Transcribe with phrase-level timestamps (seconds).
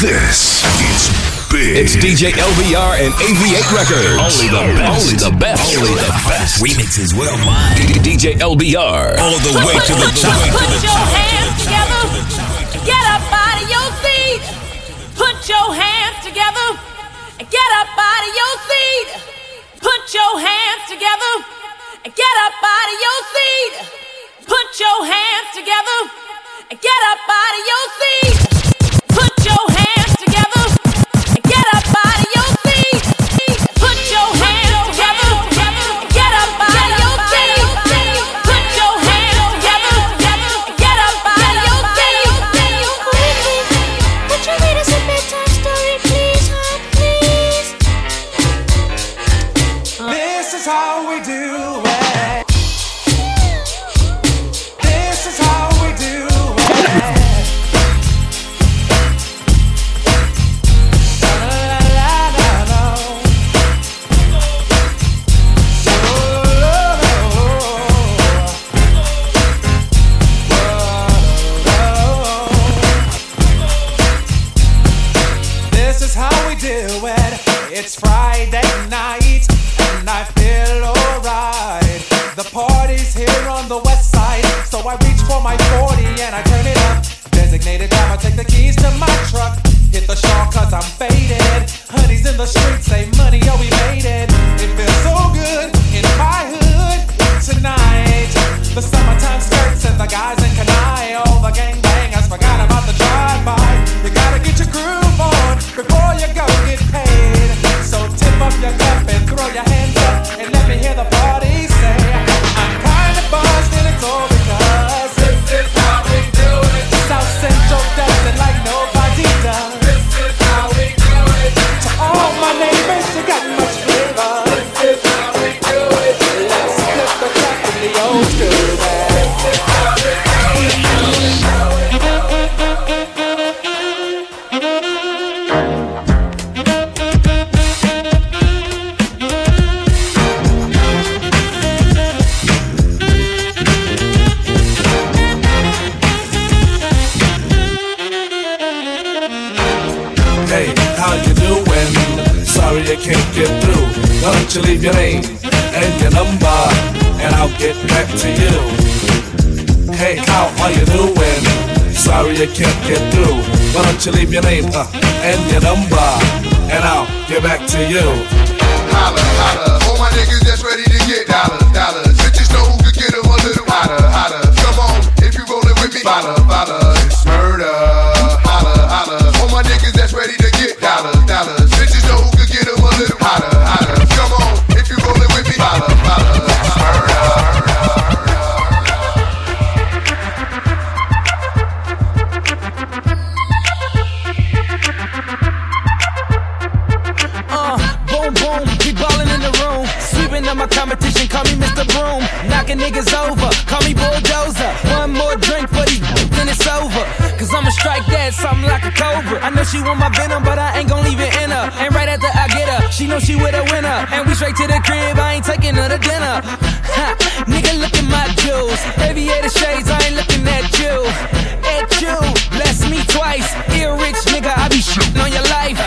[0.00, 1.12] This is
[1.52, 1.76] big.
[1.76, 4.16] It's DJ LBR and AV8 Records.
[4.16, 4.96] Only the best.
[4.96, 5.76] Only the best.
[5.76, 6.56] Only the best.
[6.56, 7.76] Remixes worldwide.
[8.00, 9.20] DJ LBR.
[9.20, 10.40] All the way to the top.
[10.56, 12.00] Put your hands together.
[12.80, 14.40] Get up out of your seat.
[15.20, 16.80] Put your hands together.
[17.44, 19.08] Get up out of your seat.
[19.84, 21.32] Put your hands together.
[22.08, 23.74] Get up out of your seat.
[24.48, 25.98] Put your hands together.
[26.72, 28.36] Get up out of your seat.
[29.12, 29.79] Put your hands
[87.70, 89.54] Designated driver, take the keys to my truck.
[89.92, 91.70] Hit the shawl cause I'm faded.
[91.88, 94.49] Honey's in the streets, say money, oh, we made it.
[208.30, 209.42] That something like a cobra.
[209.42, 211.66] I know she want my venom, but I ain't gon' leave it in her.
[211.82, 214.06] And right after I get her, she know she with a winner.
[214.14, 216.42] And we straight to the crib, I ain't taking her to dinner.
[216.42, 217.06] Ha,
[217.50, 218.78] nigga, look at my jewels.
[219.02, 220.94] Aviator shades, I ain't looking at you.
[221.66, 222.16] At you,
[222.54, 223.50] bless me twice.
[223.74, 225.78] Ear rich nigga, I be shitting on your life.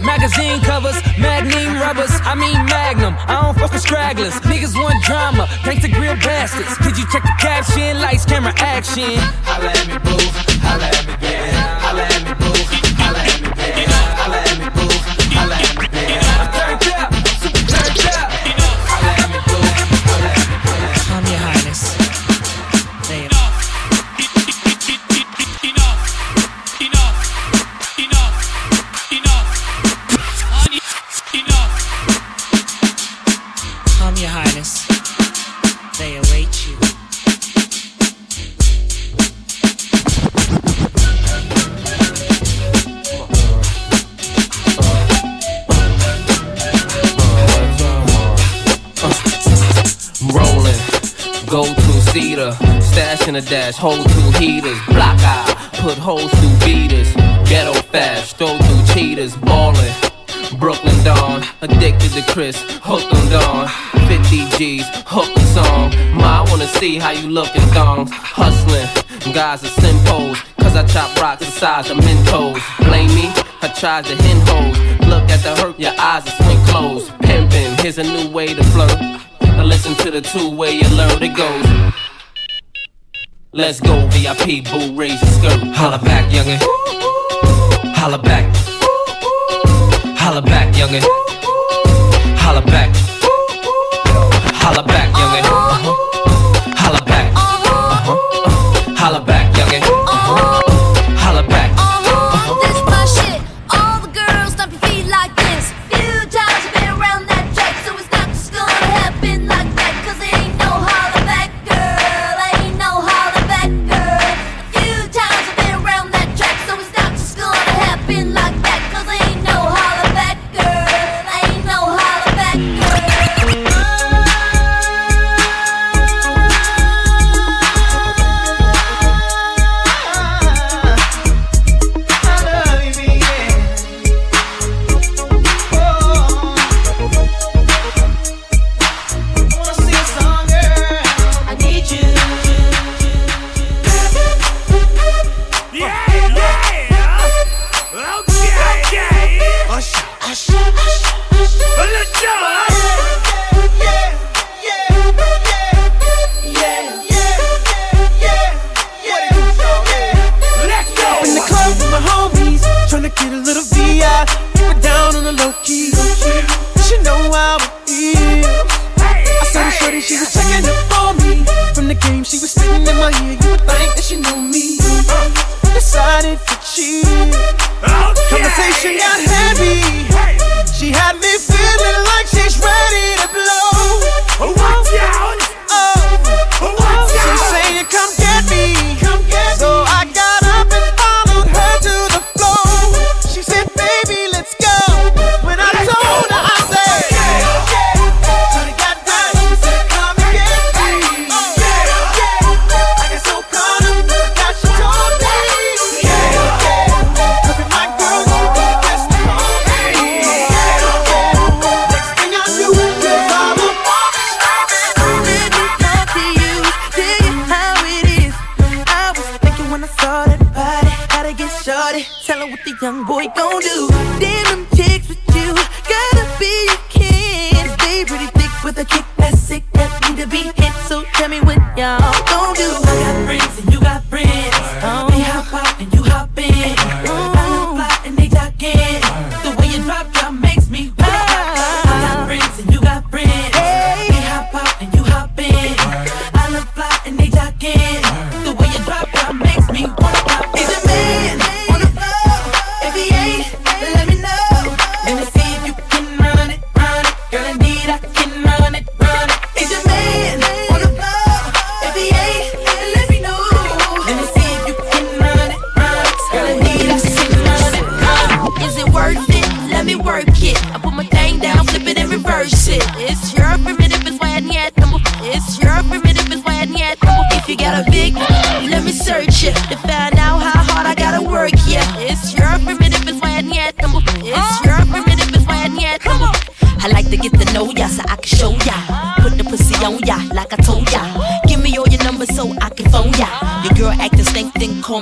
[0.00, 3.16] Magazine covers, magnum rubbers, I mean magnum.
[3.28, 4.34] I don't fuck with stragglers.
[4.48, 6.76] Niggas want drama, thanks to grill bastards.
[6.80, 8.00] Did you check the caption?
[8.00, 9.20] Lights, camera, action.
[9.44, 10.16] Holla at me, boo.
[10.64, 11.59] Holla at me, baby.
[11.90, 12.89] Holla at me, boo.
[53.28, 57.12] In a dash, hold two heaters, block out, put holes through beaters,
[57.48, 59.94] ghetto fast, throw through cheaters, ballin'.
[60.58, 63.68] Brooklyn Dawn, addicted to Chris, hooked on Dawn.
[64.08, 65.92] 50 G's, hook a song.
[66.16, 68.10] Ma, I wanna see how you lookin' thongs.
[68.10, 72.60] Hustlin', guys are simples, cause I chop rocks the size of Mentos.
[72.84, 73.30] Blame me,
[73.62, 74.76] I tried to hen hoes.
[75.06, 77.12] Look at the hurt, your eyes are swing closed.
[77.22, 78.98] Pimpin', here's a new way to flirt.
[79.42, 81.89] Now listen to the two way alert, it goes.
[83.52, 85.74] Let's go VIP, boo, raise the skirt.
[85.74, 86.60] Holla back, youngin'.
[87.96, 88.44] Holla back.
[90.16, 91.02] Holla back, youngin'.
[92.38, 92.94] Holla back.
[94.54, 95.49] Holla back, youngin'.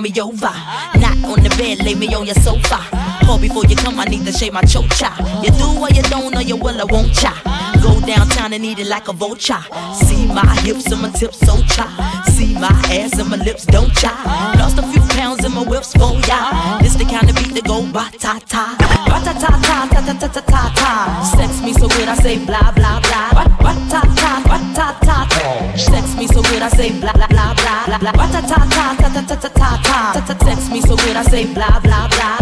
[0.08, 0.52] me over.
[0.98, 2.78] Not on the bed, lay me on your sofa.
[3.24, 5.10] Call before you come, I need to shave my chocha.
[5.44, 7.32] You do what you don't, or you will, I won't cha.
[7.82, 9.62] Go downtown and eat it like a vulture.
[9.94, 11.86] See my hips and my tips so cha.
[12.34, 14.12] See my ass and my lips don't cha.
[14.58, 16.78] Lost a few pounds in my whips oh, for ya.
[16.80, 20.00] This the kind of beat that go ba ta ta, ba ta ta ta ta
[20.00, 20.90] ta ta ta ta ta.
[21.36, 23.30] Sex me so good, I say blah blah blah.
[23.34, 25.76] Ba ta ta ba ta ta ta.
[25.76, 27.27] Sex me so good, I say blah blah
[28.00, 28.26] blah blah.
[28.26, 29.70] Wa ta ta ta ta ta ta ta
[30.14, 30.34] ta ta.
[30.46, 32.37] Text me so good I say blah blah blah.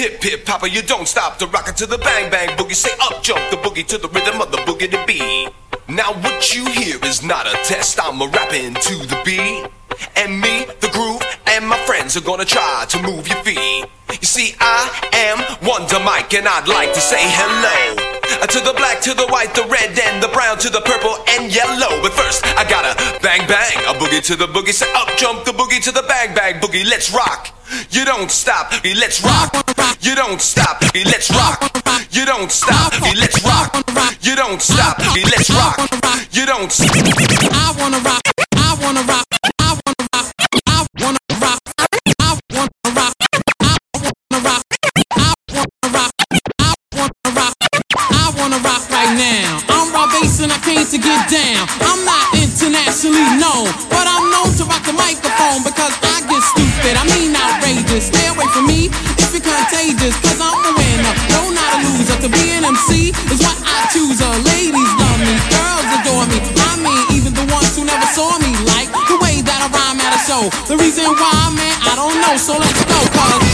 [0.00, 0.66] Hip hip hopper.
[0.66, 2.74] You don't stop the rocker to the bang bang boogie.
[2.74, 5.50] Say up jump the boogie to the rhythm of the boogie to beat.
[5.88, 8.00] Now what you hear is not a test.
[8.02, 9.68] I'm a rapping to the beat.
[10.16, 13.84] And me, the groove, and my friends are gonna try to move your feet.
[14.08, 15.38] You see, I am
[15.68, 18.06] Wonder Mike, and I'd like to say hello.
[18.40, 21.16] Uh, To the black, to the white, the red, and the brown, to the purple
[21.36, 22.00] and yellow.
[22.00, 24.72] But first, I gotta bang bang, a boogie to the boogie.
[24.72, 26.88] Say up jump the boogie to the bang bang boogie.
[26.88, 27.52] Let's rock.
[27.90, 29.79] You don't stop, let's rock.
[30.00, 31.60] You don't stop, eh, let's rock.
[32.10, 33.74] You don't stop, eh, let's rock.
[34.22, 35.76] You don't stop, eh, let's rock.
[36.32, 36.94] You don't stop.
[37.52, 38.22] I wanna rock.
[38.56, 39.26] I wanna rock.
[39.58, 40.32] I wanna rock.
[40.66, 41.60] I wanna rock.
[42.20, 43.12] I wanna rock.
[43.60, 44.64] I wanna rock.
[45.12, 46.12] I wanna rock.
[46.58, 47.54] I wanna rock.
[47.98, 49.60] I wanna rock right now.
[49.68, 51.66] I'm Rob Base and I came to get down.
[51.82, 56.94] I'm not internationally known, but I'm known to rock the microphone because I get stupid.
[56.96, 58.06] I mean outrageous.
[58.06, 58.88] Stay away from me
[62.88, 64.20] Be is what I choose.
[64.20, 66.38] Uh, ladies love me, girls adore me.
[66.56, 70.00] I mean, even the ones who never saw me like the way that I rhyme
[70.00, 70.48] at a show.
[70.66, 72.36] The reason why, man, I don't know.
[72.36, 73.49] So let's go, cause.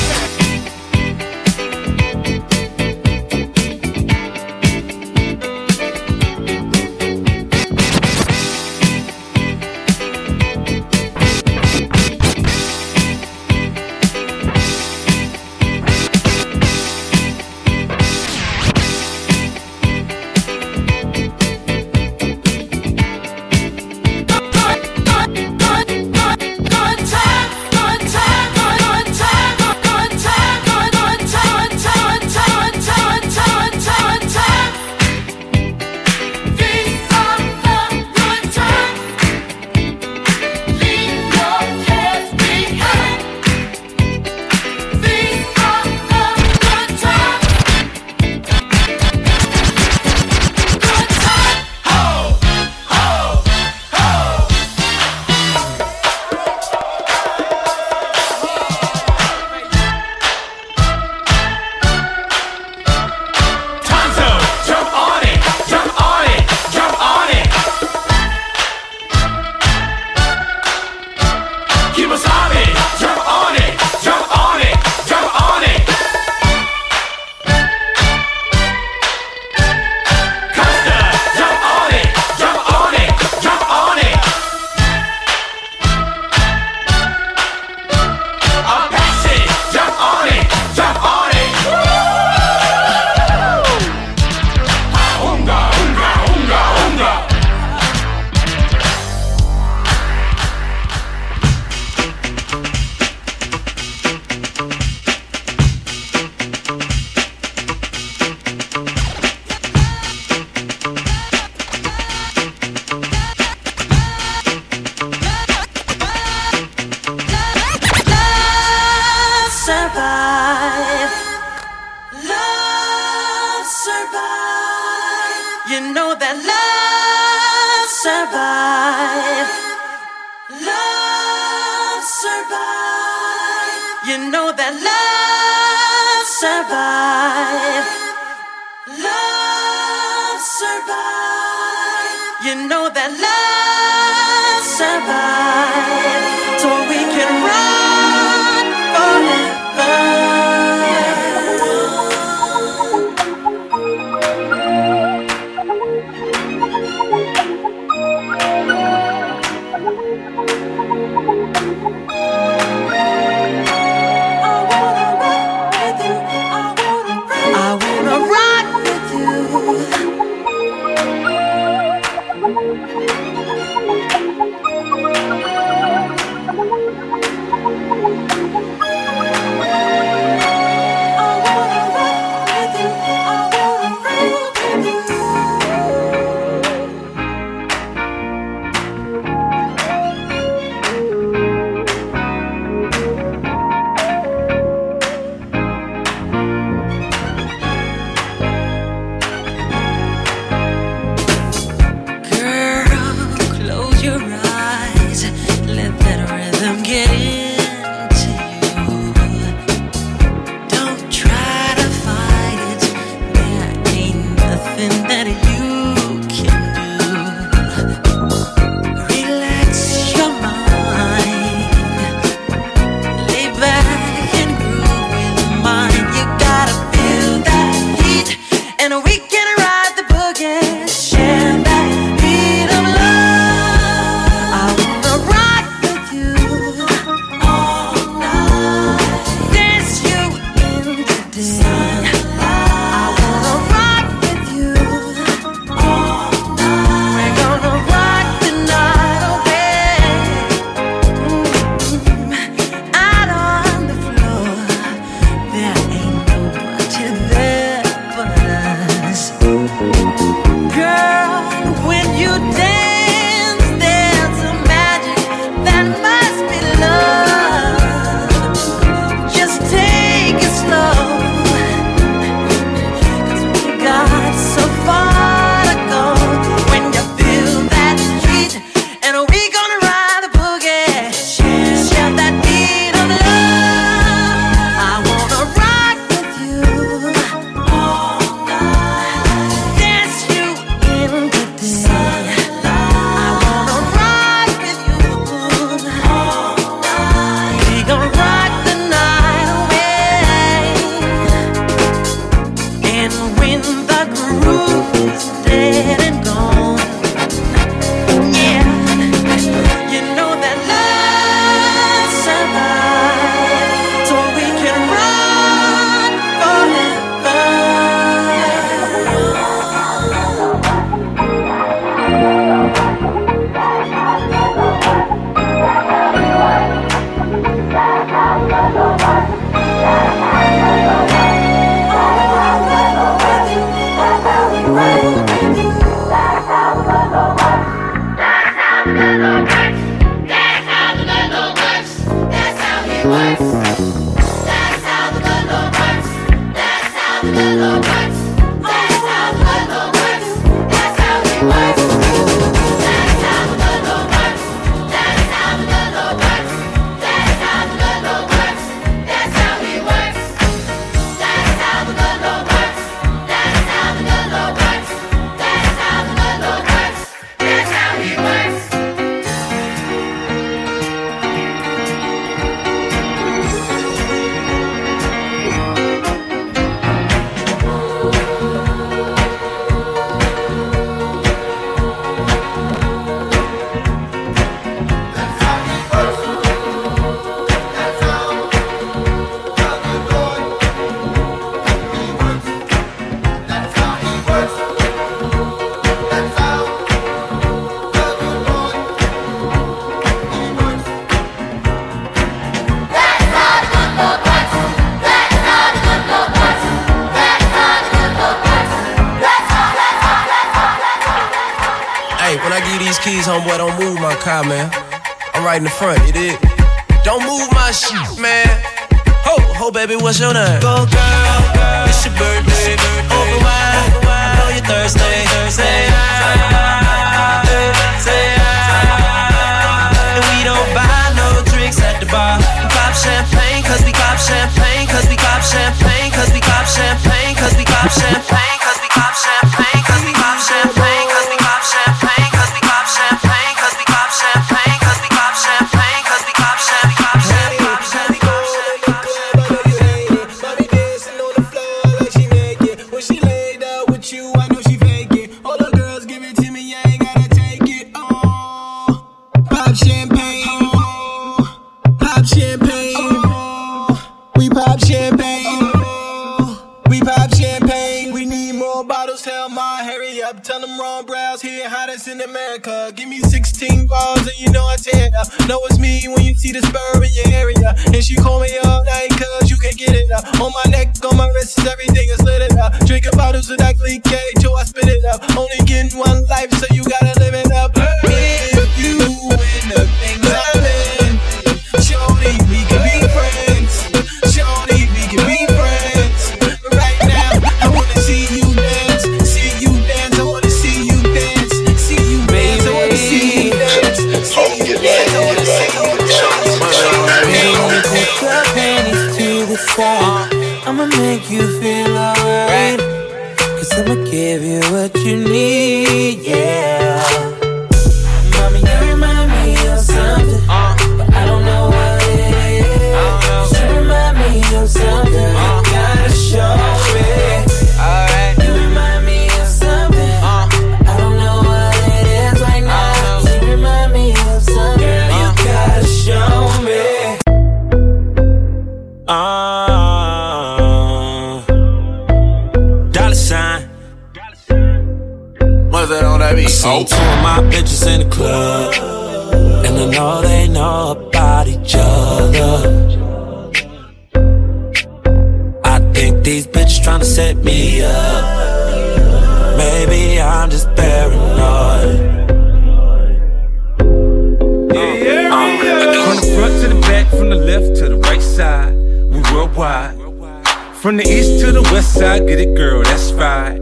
[571.76, 573.58] West side, get it, girl, that's right.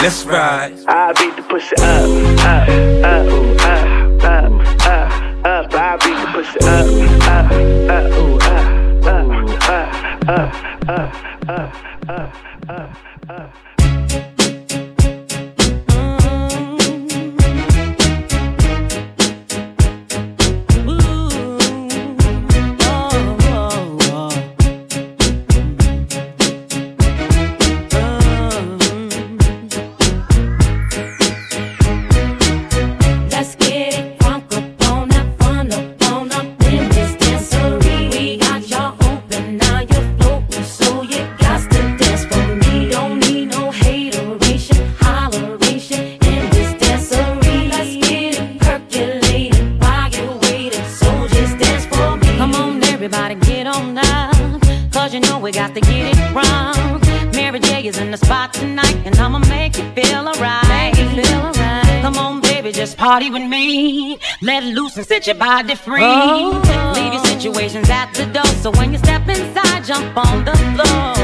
[0.00, 0.72] Let's ride.
[0.86, 2.06] I beat the pussy up,
[2.46, 2.68] up,
[3.02, 3.26] up,
[3.66, 3.90] up,
[4.24, 4.52] up,
[4.86, 5.10] up,
[5.44, 5.74] up.
[5.74, 6.86] I beat the pussy up,
[7.26, 7.50] up,
[7.90, 8.70] up, ooh, up,
[9.06, 9.90] up, up,
[10.28, 10.54] up,
[10.88, 11.10] up,
[11.48, 11.70] up,
[12.08, 12.32] up,
[12.68, 12.96] up,
[13.30, 13.65] up.
[55.46, 57.00] We got to get it wrong.
[57.30, 60.66] Mary J is in the spot tonight, and I'ma make you feel alright.
[60.66, 62.02] Make you feel alright.
[62.02, 64.18] Come on, baby, just party with me.
[64.42, 66.00] Let it loose and set your body free.
[66.02, 66.60] Oh.
[66.96, 71.14] Leave your situations at the door, so when you step inside, jump on the floor.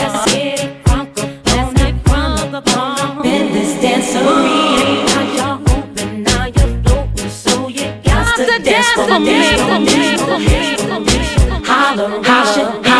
[0.00, 5.04] Let's get it crunk up on that crunk up in this dancery.
[5.12, 9.26] Got y'all open, now you're floating, so you got to dance for me.
[9.26, 11.64] Dance for me, for me.
[11.66, 12.87] Holler, holler,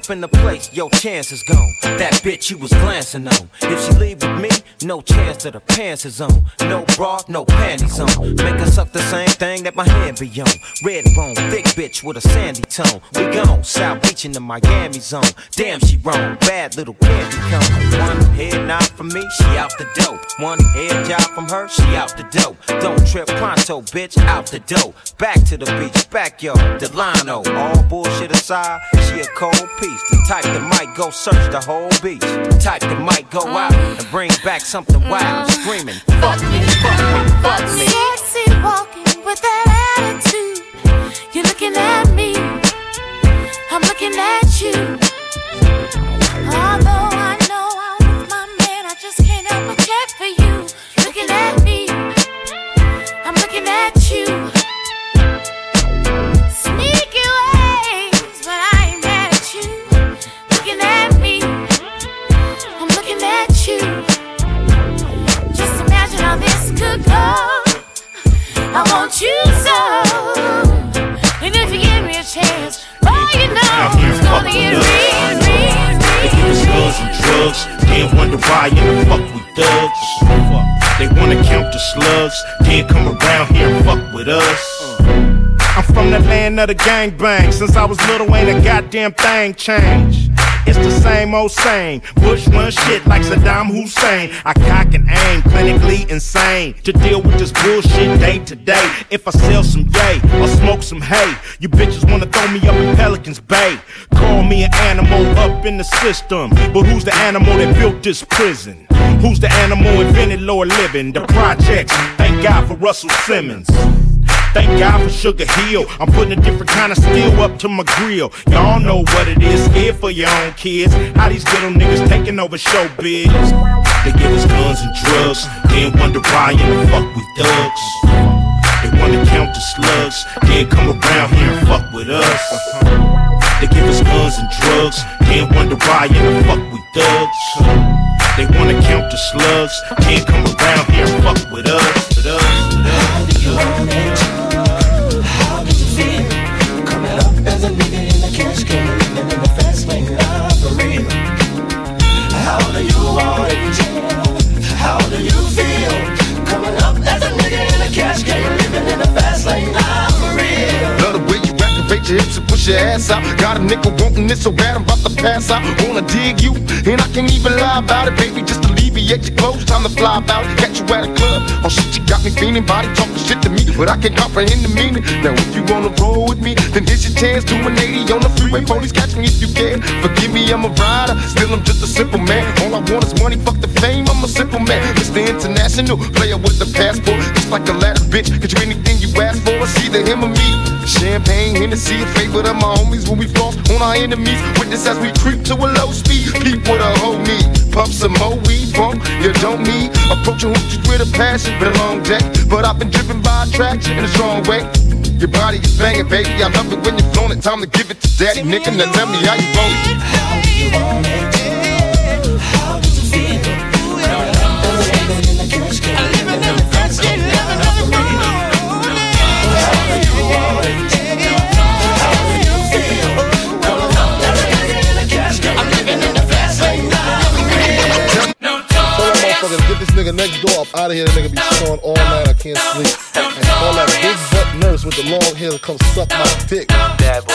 [0.00, 1.72] up in the place, your chance is gone.
[1.82, 3.50] That bitch you was glancing on.
[3.62, 4.48] If she leave with me,
[4.82, 6.46] no chance that her pants is on.
[6.60, 8.34] No bra, no panties on.
[8.36, 10.48] Make her suck the same thing that my hand be on.
[10.84, 13.00] Red bone, thick bitch with a sandy tone.
[13.14, 15.32] We gone, South Beach in the Miami zone.
[15.52, 18.00] Damn, she wrong, bad little candy cone.
[18.00, 20.18] One head nod from me, she out the dough.
[20.38, 22.56] One head job from her, she out the dough.
[22.80, 24.94] Don't trip pronto, bitch, out the dough.
[25.18, 27.42] Back to the beach, backyard, Delano.
[27.54, 29.89] All bullshit aside, she a cold piece.
[30.10, 32.20] The type that might go search the whole beach.
[32.20, 33.58] The type that might go uh-huh.
[33.58, 35.24] out and bring back something wild.
[35.24, 35.62] Uh-huh.
[35.62, 37.86] Screaming, fuck me, fuck me, fuck me.
[37.86, 39.66] Sexy walking with that
[39.98, 40.62] attitude.
[41.34, 42.36] You're looking at me,
[43.70, 45.00] I'm looking at you.
[86.60, 87.52] Of the gangbang.
[87.52, 90.30] Since I was little, ain't a goddamn thing changed.
[90.66, 92.02] It's the same old same.
[92.16, 94.30] Bush run shit like Saddam Hussein.
[94.44, 96.74] I cock and aim, clinically insane.
[96.84, 98.92] To deal with this bullshit day to day.
[99.10, 102.76] If I sell some yay or smoke some hay, you bitches wanna throw me up
[102.76, 103.78] in Pelican's Bay.
[104.14, 106.50] Call me an animal up in the system.
[106.74, 108.86] But who's the animal that built this prison?
[109.22, 111.12] Who's the animal invented lower living?
[111.12, 111.92] The projects.
[112.16, 113.68] Thank God for Russell Simmons.
[114.52, 115.86] Thank God for Sugar Hill.
[116.00, 118.32] I'm putting a different kind of steel up to my grill.
[118.50, 120.92] Y'all know what it is, scared for your own kids.
[121.14, 123.30] How these little niggas taking over showbiz.
[124.02, 127.82] They give us guns and drugs, then wonder why in the fuck we thugs.
[128.82, 132.42] They wanna count the slugs, then come around here and fuck with us.
[133.60, 138.00] They give us guns and drugs, then wonder why in the fuck we thugs.
[138.36, 141.29] They wanna count the slugs, then come around here and fuck
[167.20, 168.40] can't even lie about it, baby.
[168.40, 170.44] Just alleviate your clothes, time to fly out.
[170.58, 171.42] Catch you at a club.
[171.64, 173.44] Oh shit, you got me feeling, body talking shit
[173.80, 175.00] but I can't comprehend the meaning.
[175.24, 178.20] Now if you wanna roll with me, then here's your chance to an 80 on
[178.20, 178.60] the freeway.
[178.60, 179.80] Police catch me if you can.
[180.04, 182.44] Forgive me, I'm a rider, still I'm just a simple man.
[182.60, 184.04] All I want is money, fuck the fame.
[184.12, 184.84] I'm a simple man.
[185.00, 185.24] Mr.
[185.24, 188.28] International, player with the passport, just like a ladder, bitch.
[188.28, 190.50] Get you anything you ask for, it's either him or me.
[190.84, 194.40] Champagne, Hennessy, a favorite of my homies when we floss on our enemies.
[194.60, 196.28] Witness as we creep to a low speed.
[196.44, 197.59] Keep what a hoe.
[197.72, 199.02] Pump some more weed, bump.
[199.22, 199.90] You don't need.
[200.10, 201.58] Approaching hoochies with a passion.
[201.60, 204.66] Been a long day, but I've been driven by attraction in a strong way.
[205.18, 206.42] Your body is banging, baby.
[206.42, 207.42] I love it when you're it.
[207.42, 208.76] Time to give it to daddy, nigga.
[208.76, 209.96] Now tell me how you want it.
[210.02, 211.39] How you want it?
[229.50, 231.04] Motherfuckers, get this nigga next door up out of here.
[231.06, 232.28] That nigga be snoring all night.
[232.28, 232.86] I can't sleep.
[233.18, 236.68] And call that big butt nurse with the long hair to come suck my dick.
[236.68, 237.34] Bad boy,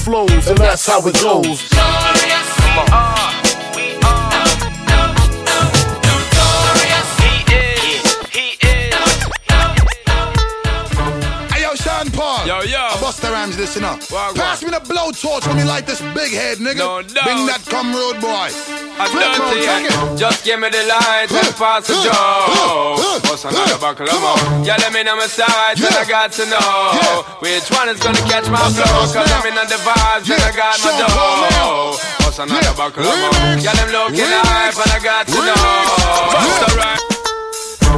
[0.01, 1.61] flows, and that's how it goes.
[1.71, 3.30] Hey yo,
[12.01, 12.47] Sean Paul.
[12.47, 12.87] Yo, yo.
[12.97, 13.99] Busta Rhymes, listen up.
[14.09, 14.35] Wagwan.
[14.35, 16.81] Pass me the blowtorch when me light this big head, nigga.
[16.81, 17.25] No doubt.
[17.25, 18.49] Bring that come road boy.
[18.97, 19.93] I Flip done mode, to take you.
[19.93, 20.17] it.
[20.17, 22.97] Just give me the light and pass the joe.
[23.29, 24.65] What's another buckle of more?
[24.65, 28.21] Yeah, let me know my sides and I got to know which one is gonna
[28.25, 29.05] catch my flow.
[29.05, 31.97] Cause I'm in the vibes and I got my dough.
[32.25, 33.61] What's another buckle of more?
[33.61, 35.53] Yeah, them looking hype and I got to know.
[36.33, 37.01] What's alright?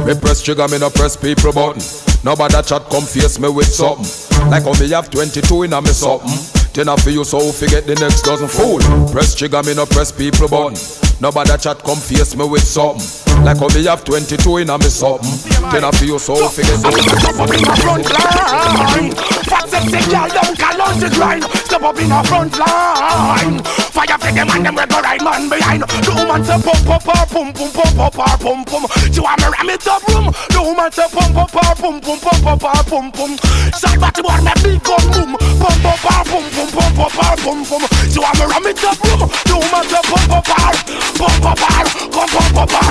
[0.04, 1.80] Me press trigger, me no press people button.
[2.24, 4.08] Nobody chat come face me with something.
[4.48, 6.32] Like how me have 22 in a me something.
[6.72, 8.80] Then I feel you so forget the next dozen fool.
[9.12, 10.74] Press trigger, me no press people button.
[11.20, 13.04] Nobody chat come face me with something.
[13.44, 15.28] Like how me have 22 in a me something.
[15.68, 19.12] Then I feel you so forget the up in the front line.
[19.44, 21.63] Fat sexy girl don't call on the grind.
[21.74, 23.58] Step up in the front line.
[23.90, 25.82] Fire for them and them we go right man behind.
[25.82, 28.86] The woman say pump pump her pum pum pump pump her pum pum.
[29.10, 30.30] She want me ram it up room.
[30.54, 33.34] The woman say pump pump her pum pum pump pump her pum pum.
[33.74, 35.34] Side body boy me big gun boom.
[35.34, 37.82] Pump pump her pum pum pump pump her pum pum.
[38.06, 39.26] She want me ram it up room.
[39.42, 40.78] The woman say pump pump her
[41.18, 41.82] pump pump her
[42.14, 42.86] pump pump her.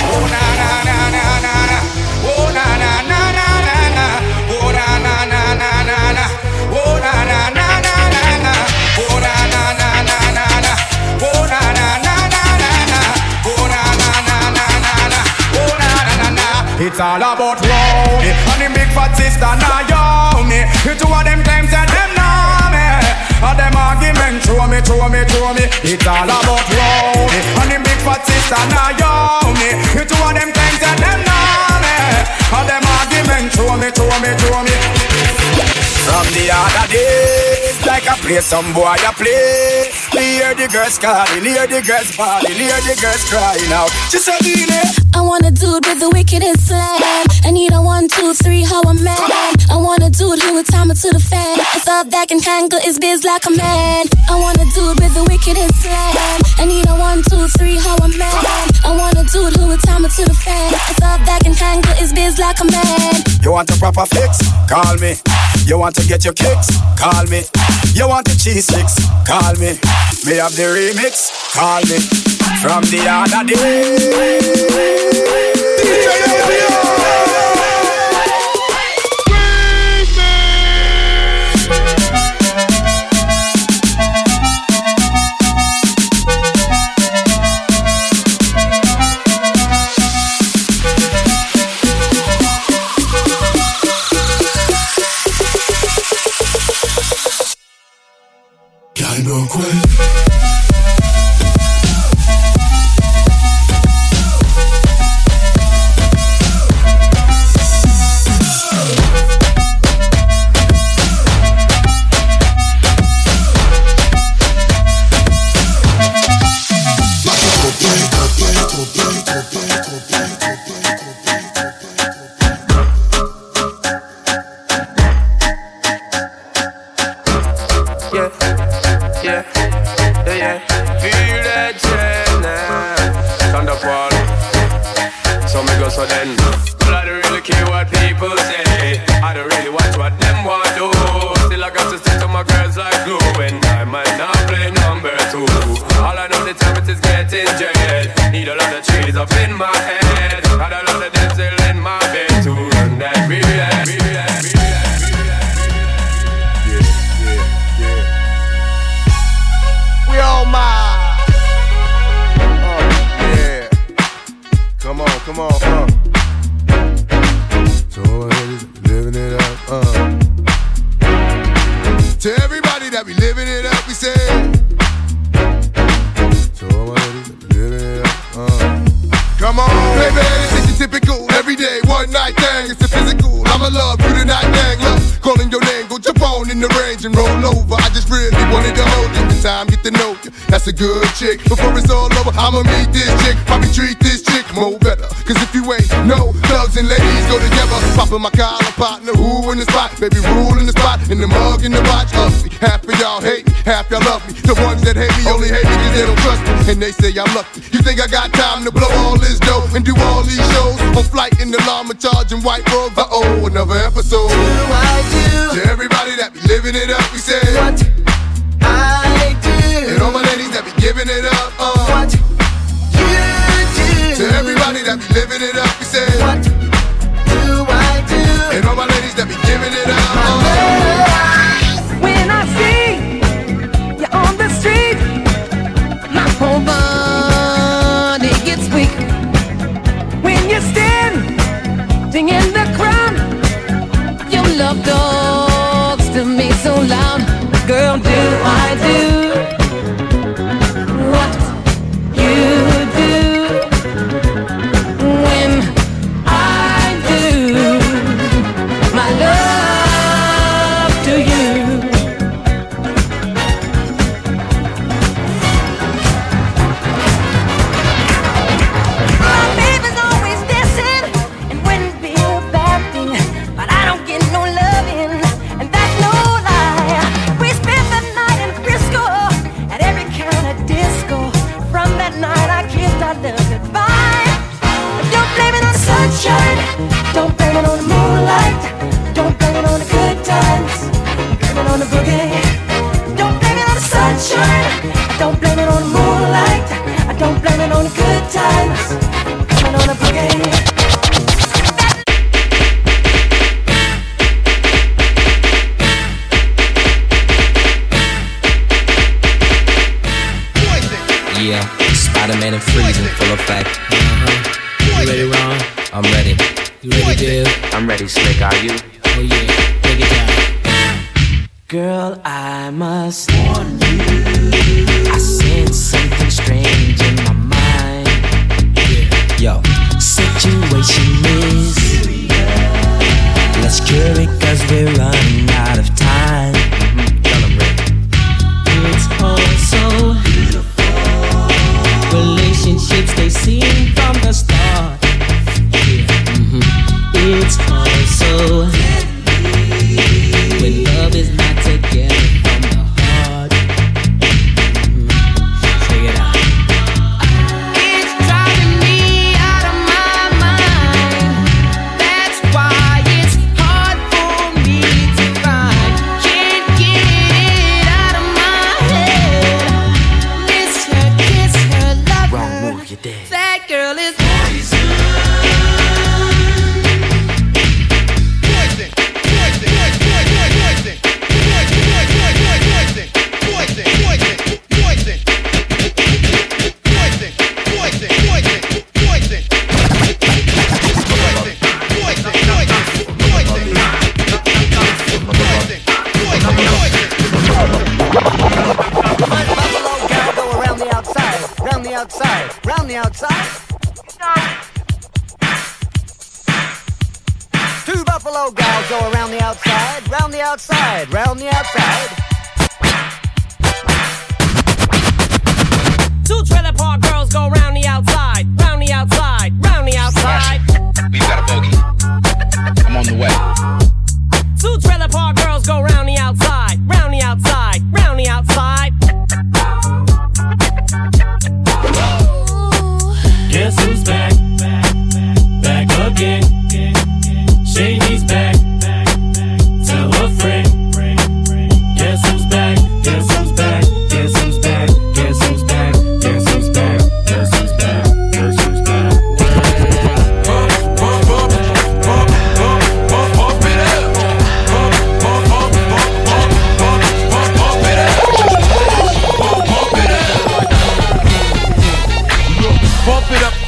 [0.00, 1.89] Oh na na na na na na.
[16.90, 21.22] It's all about round And the big fat sister now young me The two of
[21.22, 22.82] them claims that them know me.
[23.46, 25.70] And them argument throw me, throw me, throw me.
[25.86, 27.30] It's all about round
[27.62, 31.22] And the big fat sister now young me The two of them claims that them
[31.22, 31.94] know me.
[32.58, 34.74] And them argument throw me, throw me, throw me.
[36.10, 37.39] From the other day
[37.90, 39.90] like I play some boy I play.
[40.14, 43.90] Me hear the girls calling, hear the girls bawling, hear the girls crying out.
[44.14, 44.38] She said,
[45.10, 47.26] I want a dude with the wickedest slam.
[47.42, 49.18] I need a one, two, three, how a man.
[49.66, 51.58] I want a dude who would time it to the fan.
[51.58, 54.06] A thought that can handle his biz like a man.
[54.30, 56.14] I want a dude with the wickedest slam.
[56.62, 58.38] I need a one, two, three, how a man.
[58.86, 60.70] I want a dude who would time it to the fan.
[60.78, 63.18] A thought that can handle his biz like a man.
[63.42, 64.38] You want a proper fix?
[64.70, 65.18] Call me.
[65.66, 66.70] You want to get your kicks?
[66.94, 67.42] Call me.
[67.94, 68.96] You want the cheese sticks?
[69.26, 69.78] Call me.
[70.26, 71.30] Me have the remix?
[71.54, 71.98] Call me.
[72.60, 75.20] From the other day.
[186.62, 187.74] In the range and roll over.
[187.74, 189.24] I just really wanted to hold you.
[189.34, 189.99] The time get you.
[190.60, 191.40] That's a good chick.
[191.48, 193.32] Before it's all over, I'ma meet this chick.
[193.48, 195.08] Probably treat this chick more better.
[195.24, 197.80] Cause if you ain't no thugs and ladies go together.
[197.96, 199.88] Popping my collar partner, who in the spot?
[199.96, 201.00] Baby, rule in the spot.
[201.08, 202.52] In the mug, in the watch, ugly.
[202.60, 204.36] Half of y'all hate me, half y'all love me.
[204.36, 206.52] The ones that hate me only hate me cause they don't trust me.
[206.68, 207.64] And they say I'm lucky.
[207.72, 210.76] You think I got time to blow all this dough and do all these shows?
[210.92, 213.00] On flight in the llama charging white robes.
[213.00, 214.28] Uh oh, another episode.
[214.28, 215.56] Do I do?
[215.56, 217.80] To everybody that be living it up, we say what
[218.60, 219.50] I do.
[219.80, 220.49] And all my ladies
[220.80, 221.86] giving it up, uh.
[221.92, 224.16] What you do.
[224.16, 226.49] To everybody that be living it up, we say what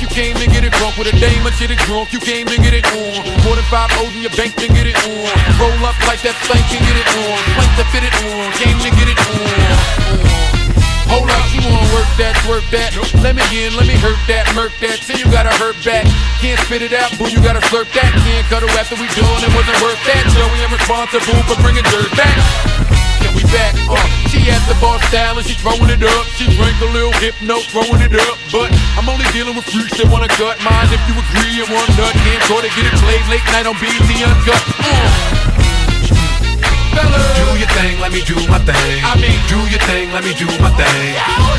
[0.03, 2.45] you came to get it drunk with a dame and shit it drunk, you came
[2.51, 3.23] to get it on.
[3.47, 5.31] More than five O's in your bank to get it on.
[5.63, 7.39] Roll up like that thing can get it on.
[7.55, 10.43] Plank to fit it on, came to get it on.
[11.07, 12.91] Hold up, you wanna work that, twerk that.
[13.23, 14.99] Let me in, let me hurt that, murk that.
[15.07, 16.03] Say you gotta hurt back.
[16.43, 18.11] Can't spit it out, boo, you gotta slurp that.
[18.27, 20.27] Can't cut her after we done, it wasn't worth that.
[20.35, 22.82] Joey, I'm responsible for bringing dirt back.
[23.23, 23.73] Yeah, we back.
[23.87, 23.97] Uh,
[24.29, 26.25] she at the bar style and she throwing it up.
[26.35, 28.37] She drank a little hypno, throwing it up.
[28.51, 30.91] But I'm only dealing with freaks that wanna cut mine.
[30.91, 33.79] If you agree, and one nut can't go to get it played late night on
[33.79, 34.63] BT Uncut.
[34.83, 35.53] Uh.
[36.93, 39.01] Do your thing, let me do my thing.
[39.01, 41.15] I mean, do your thing, let me do my thing.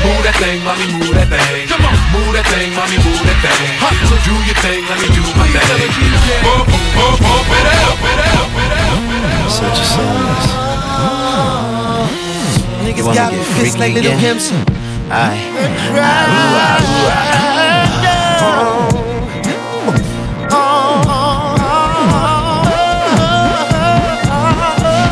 [0.06, 1.66] Move that thing, mommy, move that thing.
[1.66, 3.66] Come on, move that thing, mommy, move that thing.
[3.82, 5.64] Hustle, do your thing, let me do my thing.
[7.50, 9.50] It up, it up, it up.
[9.50, 10.63] Such a size.
[10.96, 12.08] Ah.
[12.84, 14.20] Niggas You wanna got get me fist like little again?
[14.20, 14.52] pimps.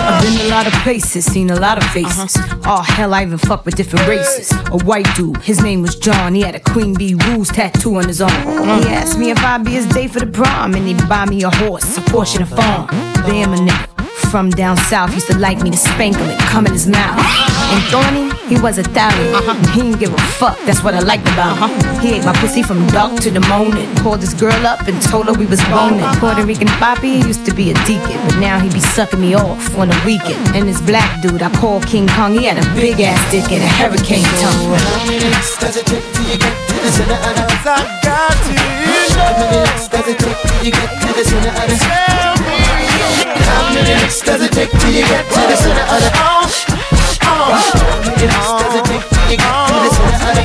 [0.04, 2.36] I've been a lot of places, seen a lot of faces.
[2.64, 4.50] Oh hell, I even fuck with different races.
[4.70, 6.34] A white dude, his name was John.
[6.34, 8.32] He had a Queen Bee Rules tattoo on his arm.
[8.32, 8.80] Uh-huh.
[8.82, 11.42] He asked me if I'd be his day for the prom, and he'd buy me
[11.44, 12.86] a horse, a Porsche, and a farm.
[13.26, 13.91] Damn a nigga
[14.32, 17.20] from down south used to like me to spank him and come in his mouth.
[17.68, 19.28] And Thorny, he was a thousand.
[19.28, 19.52] Uh-huh.
[19.74, 21.64] He didn't give a fuck, that's what I liked about him.
[21.68, 22.00] Uh-huh.
[22.00, 23.94] He ate my pussy from dark to the morning.
[23.96, 26.00] Called this girl up and told her we was boning.
[26.00, 26.18] Uh-huh.
[26.18, 29.76] Puerto Rican Poppy used to be a deacon, but now he be sucking me off
[29.76, 30.40] on the weekend.
[30.56, 33.62] And this black dude I call King Kong, he had a big ass dick and
[33.62, 34.80] a hurricane tongue.
[34.80, 37.84] How many licks does it take till you get to the center of the I
[38.00, 38.52] got to
[39.12, 42.41] How many licks does it take till you get to the center of the Tell
[43.72, 47.56] How does it take till you get to the center of the How
[48.58, 50.44] does it take till you get to the center of the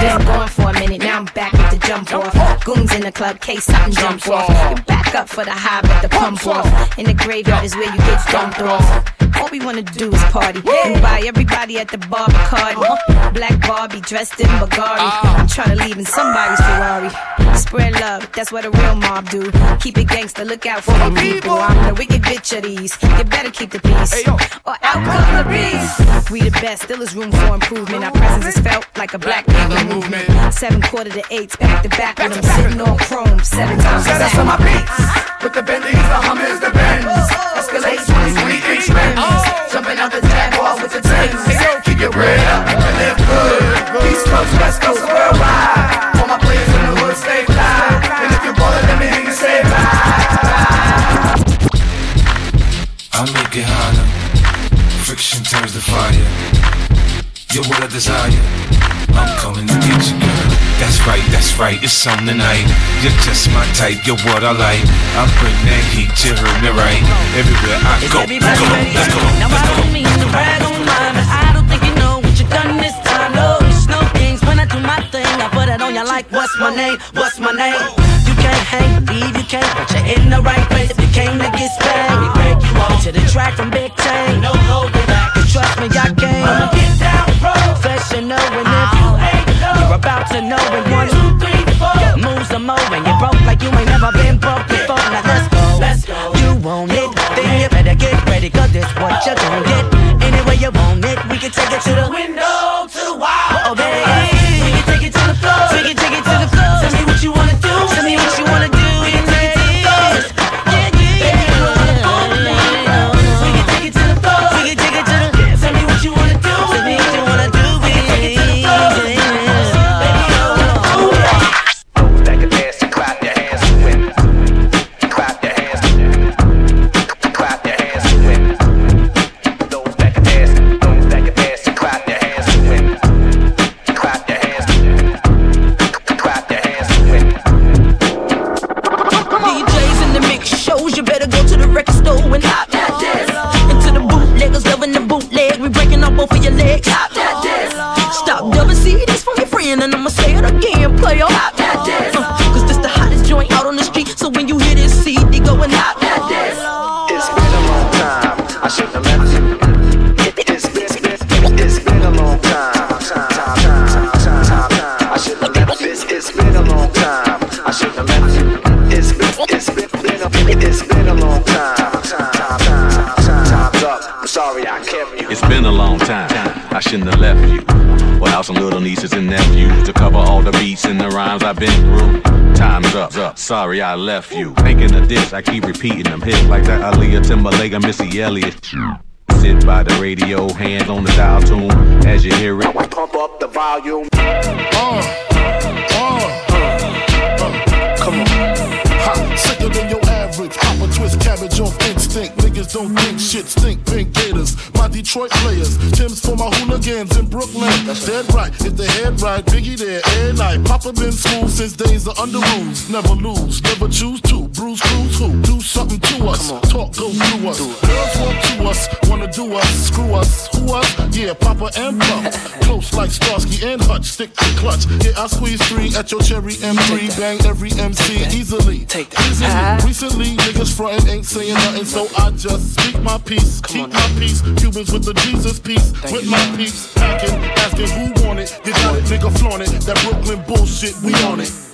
[0.00, 2.64] Been going for a minute, now I'm back with the jump off.
[2.64, 4.48] Goons in the club, case something jump off.
[4.48, 6.98] You back up for the high, but the pump off.
[6.98, 9.13] In the graveyard is where you get dumped off.
[9.40, 13.34] All we wanna do is party and buy everybody at the bar Bacardi.
[13.34, 14.98] Black Barbie dressed in Bulgari.
[15.38, 17.10] I'm trying to leave in somebody's Ferrari.
[17.56, 19.50] Spread love, that's what a real mob do.
[19.80, 21.52] Keep it gangster, look out for the people.
[21.52, 22.96] I'm the wicked bitch of these.
[23.02, 26.30] You better keep the peace, or out come the beast.
[26.30, 28.04] We the best, still is room for improvement.
[28.04, 30.54] Our presence is felt like a black people movement.
[30.54, 34.04] Seven quarter to eights, back to back with them sitting on chrome seven times.
[34.04, 37.58] Set us on my beats With the Bentleys, the Hummers, the Benz oh, oh, oh.
[37.58, 39.20] Escalade 20, 20 inch rims
[39.68, 41.44] Jumping out the Jaguar with the Timbs
[41.84, 46.68] Keep your bread up and live good East Coast, West Coast, worldwide All my players
[46.72, 50.14] in the hood stay fly And if you're ballin', let me hear you say bye
[53.16, 54.04] I make it harder.
[55.04, 56.12] Friction turns to fire.
[57.52, 58.28] You're what I desire.
[59.14, 60.53] I'm coming to get you, girl.
[60.84, 62.68] That's right, that's right, it's on tonight.
[63.00, 64.84] You're just my type, you're what I like.
[65.16, 67.00] I bring that heat, you heard me right.
[67.32, 68.92] Everywhere I go, Everybody go, ready?
[68.92, 69.84] let's go, Now let's I go.
[69.96, 72.92] mean to brag on mine, but I don't think you know what you done this
[73.00, 73.32] time.
[73.32, 75.24] No, it's no things when I do my thing.
[75.24, 77.00] I put it on you like, what's my name?
[77.16, 77.80] What's my name?
[78.28, 80.92] You can't hang, believe you can't, but you're in the right place.
[80.92, 83.88] If you came to get spanked, we break you off to the track from Big
[83.96, 84.33] Tank.
[176.84, 177.60] Shouldn't have left you.
[178.20, 181.58] Without some little nieces and nephews to cover all the beats and the rhymes I've
[181.58, 182.22] been through.
[182.54, 183.16] Time's up.
[183.16, 183.38] up.
[183.38, 184.54] Sorry I left you.
[184.56, 188.64] Thinking of this, I keep repeating them hits like that Aaliyah Timberlake Missy Elliott.
[189.40, 191.70] Sit by the radio, hands on the dial tune
[192.06, 192.72] as you hear it.
[192.90, 194.08] Pump up the volume.
[194.12, 195.33] Come
[201.04, 202.34] Twist cabbage off instinct.
[202.38, 203.84] Niggas don't think shit stink.
[203.84, 204.56] Pink gators.
[204.72, 205.76] My Detroit players.
[205.92, 207.68] Tim's for my hooligans in Brooklyn.
[208.06, 208.50] Dead right.
[208.64, 210.00] If the head right, Biggie there.
[210.16, 210.64] Air night.
[210.64, 212.88] Papa been school since days of Underoos.
[212.88, 213.62] Never lose.
[213.62, 214.48] Never choose to.
[214.48, 215.42] Bruce Cruz who?
[215.42, 216.48] Do something to us.
[216.72, 217.60] Talk go through us.
[217.60, 218.88] Girls want to us.
[219.10, 219.86] Wanna do us.
[219.88, 220.48] Screw us.
[220.56, 220.88] Who us?
[221.14, 222.32] Yeah, Papa and Pump.
[222.64, 224.06] Close like Starsky and Hutch.
[224.06, 224.86] Stick to clutch.
[225.04, 227.18] Yeah, I squeeze three at your cherry M3.
[227.18, 228.86] Bang every MC easily.
[228.86, 229.20] Take that.
[229.28, 229.86] Easily.
[229.86, 233.60] Recently, niggas frontin' ain't saying nothing, so I just speak my peace.
[233.62, 234.40] Keep my peace.
[234.56, 235.92] Cubans with the Jesus peace.
[236.12, 236.92] with my peace.
[236.94, 238.58] Packing, asking who want it.
[238.64, 239.70] You got it, nigga, flaunt it.
[239.82, 241.73] That Brooklyn bullshit, we on it.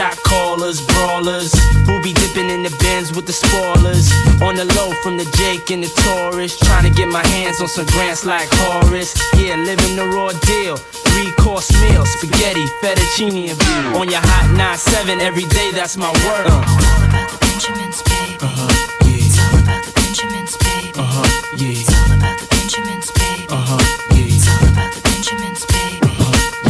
[0.00, 1.52] shot callers, brawlers,
[1.84, 4.08] who be dipping in the bins with the spoilers.
[4.40, 7.68] On the low from the Jake and the Taurus, trying to get my hands on
[7.68, 9.12] some grants like Horace.
[9.36, 10.76] Yeah, living the raw deal.
[11.12, 14.00] Three course meal, spaghetti, fettuccine, and beer.
[14.00, 16.46] On your hot 9-7 every day, that's my word.
[16.48, 16.64] Uh.
[17.44, 18.40] Benjamins, baby.
[18.40, 18.72] Uh-huh,
[19.04, 19.20] yeah.
[19.20, 20.96] It's all about the Benjamins, baby.
[20.96, 21.28] Uh-huh,
[21.60, 21.76] yeah.
[21.76, 23.46] It's all about the Benjamins, baby.
[23.52, 24.32] Uh-huh, yeah.
[24.32, 26.12] It's all about the Benjamins, baby.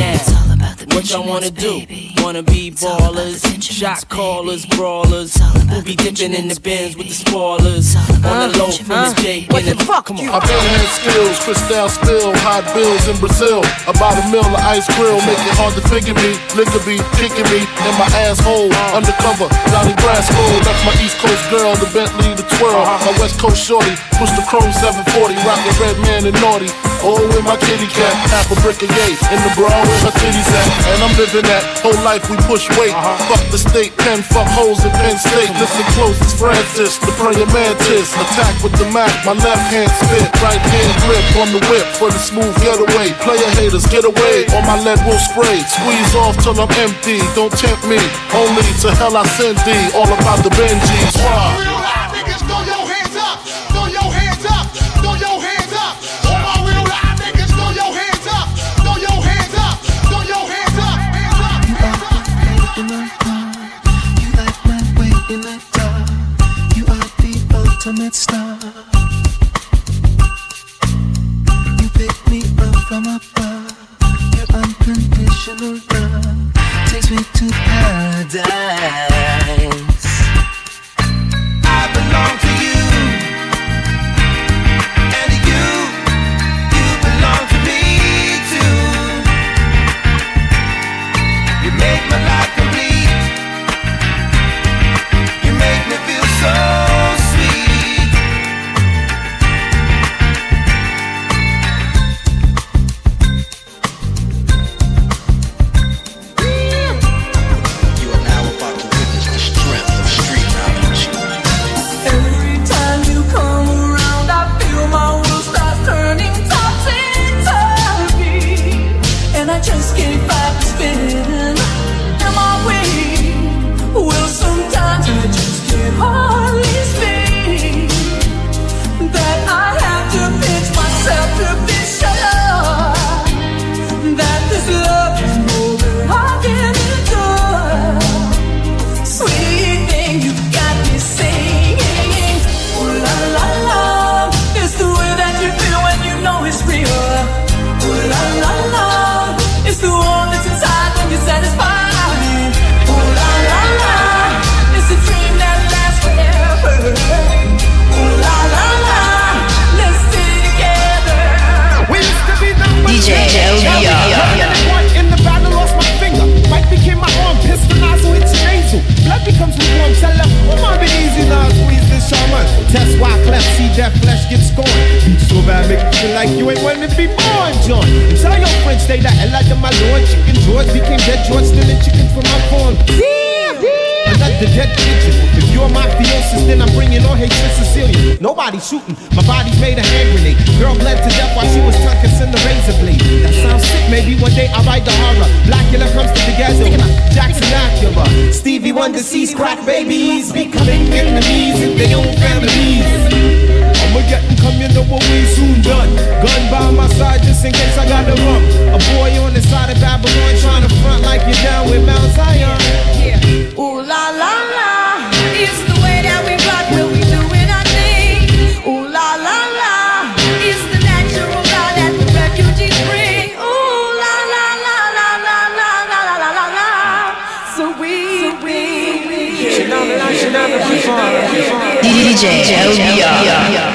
[0.02, 1.86] Now, It's all about the what y'all wanna Benjamins, do?
[1.86, 2.09] baby.
[2.20, 5.34] Wanna be ballers, shot callers, brawlers,
[5.72, 7.96] who be dipping in the bins with the spoilers.
[8.20, 10.28] On the low from the Jake and the fuck, come on.
[10.28, 13.64] I've been had skills, crystal spill, hot bills in Brazil.
[13.88, 16.36] About a mill of ice grill, make it hard to figure me.
[16.52, 18.68] Liquor be kicking me in my asshole.
[18.92, 20.44] Undercover, Johnny Brasco.
[20.60, 22.84] That's my East Coast girl, the Bentley, the twirl.
[22.84, 23.10] Uh-huh.
[23.10, 26.68] My West Coast shorty, push the chrome 740, rockin' Redman and naughty.
[27.00, 29.16] Oh, with my kitty cat, half a brick of yay.
[29.32, 30.68] In the bra where her titties at.
[30.92, 32.90] And I'm living that whole life we push weight.
[32.90, 33.30] Uh-huh.
[33.30, 35.46] Fuck the state, pen, fuck hoes in Penn State.
[35.62, 38.10] Listen close, it's Francis, the prayer mantis.
[38.18, 42.10] Attack with the Mac, my left hand spit, right hand grip on the whip for
[42.10, 43.14] the smooth getaway.
[43.22, 45.62] Player haters, get away, or my lead will spray.
[45.62, 48.02] Squeeze off till I'm empty, don't tempt me.
[48.34, 51.14] Only to hell I send thee, all about the Benjis.
[51.22, 51.79] Why?
[67.80, 68.58] Ultimate star.
[71.78, 73.72] You pick me up from above.
[74.34, 76.54] Your unconditional love
[76.86, 78.44] takes me to paradise.
[81.64, 82.49] I belong to
[170.58, 172.42] Might be easy now, squeeze this summer.
[172.74, 175.20] Test why cleft see that flesh get scorned.
[175.30, 177.86] So bad, make you feel like you ain't wanna be born, John.
[177.86, 180.02] And tell your friends they that hell out of my lord.
[180.10, 182.74] Chicken George became dead George, stealing chicken from my farm.
[182.88, 184.10] Damn, damn.
[184.10, 185.39] I got the dead kitchen.
[185.52, 188.18] You're my fiancé, then I'm bringing on hatred Cecilia.
[188.20, 190.38] Nobody shooting, my body's made a hand grenade.
[190.58, 193.02] Girl bled to death while she was tucking in the razor blade.
[193.22, 195.28] That sounds sick, maybe one day I'll write the horror.
[195.48, 196.66] Blacula comes to the ghetto.
[197.12, 198.32] Jackson Acura.
[198.32, 202.86] Stevie Wonder sees crack babies becoming enemies in their own families.
[203.82, 205.90] I'ma get them come, you know what we soon done.
[206.22, 208.44] Gun by my side just in case I got the rump.
[208.76, 212.12] A boy on the side of Babylon trying to front like you're down with Mount
[212.14, 212.60] Zion.
[213.02, 213.58] Yeah.
[213.58, 214.79] Ooh la la la.
[232.10, 233.69] DJ LBR.